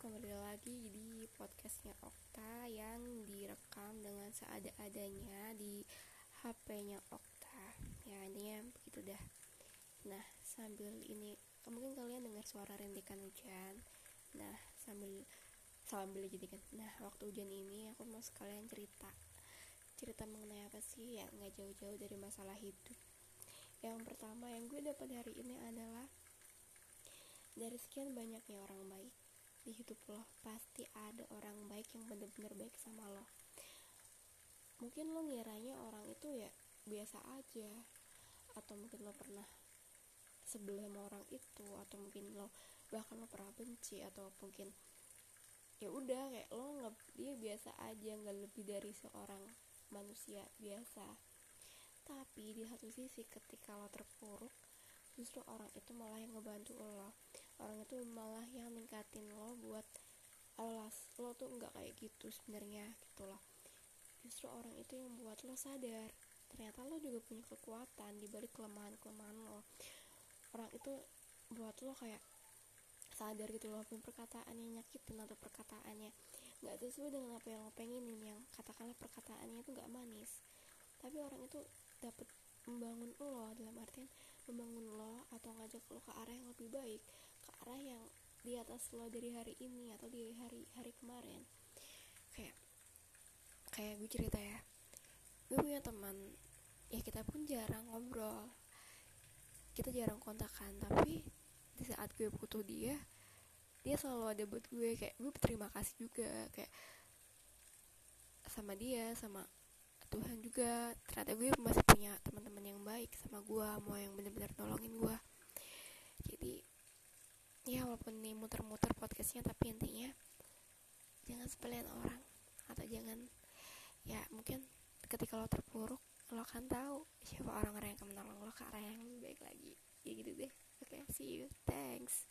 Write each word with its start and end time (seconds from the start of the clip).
kembali 0.00 0.32
lagi 0.32 0.80
di 0.88 1.28
podcastnya 1.36 1.92
Okta 2.00 2.64
yang 2.72 3.20
direkam 3.28 4.00
dengan 4.00 4.32
seada-adanya 4.32 5.52
di 5.60 5.84
HP-nya 6.40 6.96
Okta. 7.12 7.76
Ya 8.08 8.24
intinya 8.24 8.64
begitu 8.72 9.04
dah. 9.04 9.20
Nah 10.08 10.24
sambil 10.40 10.96
ini 11.04 11.36
mungkin 11.68 11.92
kalian 11.92 12.24
dengar 12.24 12.48
suara 12.48 12.80
rintikan 12.80 13.20
hujan. 13.20 13.76
Nah 14.40 14.56
sambil 14.80 15.20
sambil 15.84 16.24
jadi 16.32 16.48
kan. 16.48 16.64
Nah 16.80 16.88
waktu 17.04 17.28
hujan 17.28 17.52
ini 17.52 17.92
aku 17.92 18.08
mau 18.08 18.24
sekalian 18.24 18.72
cerita 18.72 19.12
cerita 20.00 20.24
mengenai 20.24 20.64
apa 20.64 20.80
sih 20.80 21.20
ya 21.20 21.28
nggak 21.28 21.60
jauh-jauh 21.60 22.00
dari 22.00 22.16
masalah 22.16 22.56
hidup. 22.56 22.96
Yang 23.84 24.00
pertama 24.08 24.48
yang 24.48 24.64
gue 24.64 24.80
dapat 24.80 25.12
hari 25.12 25.36
ini 25.36 25.60
adalah 25.60 26.08
dari 27.52 27.76
sekian 27.76 28.16
banyaknya 28.16 28.64
orang 28.64 28.80
baik 28.88 29.19
di 29.60 29.76
hidup 29.76 30.00
lo 30.08 30.24
pasti 30.40 30.88
ada 30.96 31.24
orang 31.36 31.68
baik 31.68 31.92
yang 31.92 32.08
bener-bener 32.08 32.52
baik 32.56 32.72
sama 32.80 33.04
lo. 33.12 33.24
Mungkin 34.80 35.12
lo 35.12 35.20
ngiranya 35.28 35.76
orang 35.84 36.08
itu 36.08 36.32
ya 36.32 36.48
biasa 36.88 37.20
aja 37.36 37.70
atau 38.56 38.74
mungkin 38.80 39.04
lo 39.04 39.12
pernah 39.12 39.44
sebelah 40.48 40.88
sama 40.88 41.00
orang 41.06 41.24
itu 41.28 41.66
atau 41.86 41.96
mungkin 42.00 42.32
lo 42.32 42.48
bahkan 42.88 43.20
lo 43.20 43.28
pernah 43.28 43.52
benci 43.54 44.02
atau 44.02 44.32
mungkin 44.42 44.72
ya 45.78 45.88
udah 45.92 46.32
kayak 46.32 46.50
lo 46.50 46.66
nggak 46.80 46.94
dia 47.14 47.32
biasa 47.36 47.70
aja 47.86 48.16
nggak 48.16 48.36
lebih 48.40 48.64
dari 48.64 48.92
seorang 48.96 49.44
manusia 49.92 50.40
biasa. 50.56 51.04
Tapi 52.08 52.56
di 52.56 52.64
satu 52.66 52.88
sisi 52.88 53.28
ketika 53.28 53.76
lo 53.76 53.92
terpuruk 53.92 54.52
justru 55.20 55.44
orang 55.52 55.68
itu 55.76 55.92
malah 55.92 56.16
yang 56.16 56.32
ngebantu 56.32 56.80
lo 56.80 57.12
orang 57.60 57.84
itu 57.84 57.96
malah 58.12 58.46
yang 58.56 58.68
ningkatin 58.72 59.28
lo 59.36 59.54
buat 59.60 59.86
alas. 60.56 60.96
Lo 61.20 61.36
tuh 61.36 61.48
nggak 61.52 61.72
kayak 61.76 61.92
gitu 62.00 62.26
sebenarnya 62.28 62.88
gitu 63.04 63.24
loh 63.28 63.40
justru 64.24 64.46
orang 64.52 64.74
itu 64.76 64.94
yang 64.96 65.12
buat 65.16 65.38
lo 65.44 65.56
sadar. 65.56 66.12
Ternyata 66.50 66.84
lo 66.84 67.00
juga 67.00 67.22
punya 67.24 67.44
kekuatan 67.46 68.12
di 68.20 68.26
balik 68.28 68.52
kelemahan-kelemahan 68.52 69.36
lo. 69.46 69.64
Orang 70.52 70.70
itu 70.74 70.92
buat 71.54 71.76
lo 71.82 71.92
kayak 71.96 72.20
sadar 73.16 73.48
gitu 73.52 73.68
loh 73.68 73.84
pun 73.84 74.00
perkataannya 74.00 74.80
nyakitin 74.80 75.24
atau 75.24 75.36
perkataannya. 75.40 76.10
Nggak 76.60 76.76
sesuai 76.84 77.10
dengan 77.12 77.36
apa 77.36 77.46
yang 77.48 77.60
lo 77.64 77.72
pengenin 77.72 78.20
yang 78.20 78.40
katakanlah 78.52 78.96
perkataannya 78.98 79.64
itu 79.64 79.70
nggak 79.72 79.90
manis. 79.92 80.30
Tapi 81.00 81.16
orang 81.16 81.40
itu 81.48 81.60
dapat 82.04 82.28
membangun 82.68 83.16
lo 83.16 83.56
dalam 83.56 83.76
artian 83.80 84.08
membangun 84.48 84.84
lo 84.98 85.24
atau 85.32 85.54
ngajak 85.56 85.84
lo 85.94 86.00
ke 86.02 86.12
arah 86.12 86.34
yang 86.34 86.48
lebih 86.50 86.68
baik 86.74 87.02
arah 87.60 87.76
yang 87.76 88.00
di 88.40 88.56
atas 88.56 88.88
lo 88.96 89.12
dari 89.12 89.36
hari 89.36 89.52
ini 89.60 89.92
atau 89.92 90.08
di 90.08 90.32
hari 90.40 90.64
hari 90.80 90.96
kemarin? 90.96 91.44
Kayak 92.32 92.56
kayak 93.68 94.00
gue 94.00 94.08
cerita 94.08 94.40
ya. 94.40 94.56
Gue 95.44 95.60
punya 95.60 95.84
teman 95.84 96.16
ya 96.88 97.04
kita 97.04 97.20
pun 97.20 97.44
jarang 97.44 97.84
ngobrol. 97.92 98.48
Kita 99.76 99.92
jarang 99.92 100.16
kontakkan 100.16 100.72
tapi 100.80 101.20
di 101.76 101.84
saat 101.84 102.16
gue 102.16 102.32
butuh 102.32 102.64
dia 102.64 102.96
dia 103.84 103.96
selalu 104.00 104.24
ada 104.32 104.44
buat 104.48 104.64
gue. 104.72 104.96
Kayak 104.96 105.20
gue 105.20 105.30
berterima 105.30 105.68
kasih 105.76 105.94
juga 106.00 106.48
kayak 106.56 106.72
sama 108.48 108.72
dia 108.72 109.12
sama 109.20 109.44
Tuhan 110.08 110.40
juga. 110.40 110.96
Ternyata 111.12 111.36
gue 111.36 111.48
masih 111.60 111.84
punya 111.84 112.16
teman-teman 112.24 112.64
yang 112.64 112.80
baik 112.80 113.12
sama 113.20 113.44
gue 113.44 113.68
mau 113.84 114.00
yang 114.00 114.16
bener-bener 114.16 114.48
nolongin 114.56 114.96
gue 114.96 115.16
walaupun 117.90 118.22
ini 118.22 118.38
muter-muter 118.38 118.94
podcastnya 118.94 119.42
tapi 119.42 119.74
intinya 119.74 120.14
jangan 121.26 121.50
sepelein 121.50 121.90
orang 121.90 122.22
atau 122.70 122.86
jangan 122.86 123.18
ya 124.06 124.22
mungkin 124.30 124.62
ketika 125.10 125.34
lo 125.34 125.50
terpuruk 125.50 125.98
lo 126.30 126.40
akan 126.46 126.70
tahu 126.70 127.02
siapa 127.26 127.50
orang-orang 127.50 127.90
yang 127.90 127.98
akan 127.98 128.08
menolong 128.14 128.38
lo 128.46 128.54
ke 128.54 128.62
arah 128.62 128.78
yang 128.78 129.02
lebih 129.02 129.18
baik 129.26 129.40
lagi. 129.42 129.74
Ya 130.06 130.14
gitu 130.14 130.30
deh. 130.38 130.52
Oke 130.78 131.02
okay, 131.02 131.10
see 131.10 131.42
you. 131.42 131.50
Thanks 131.66 132.30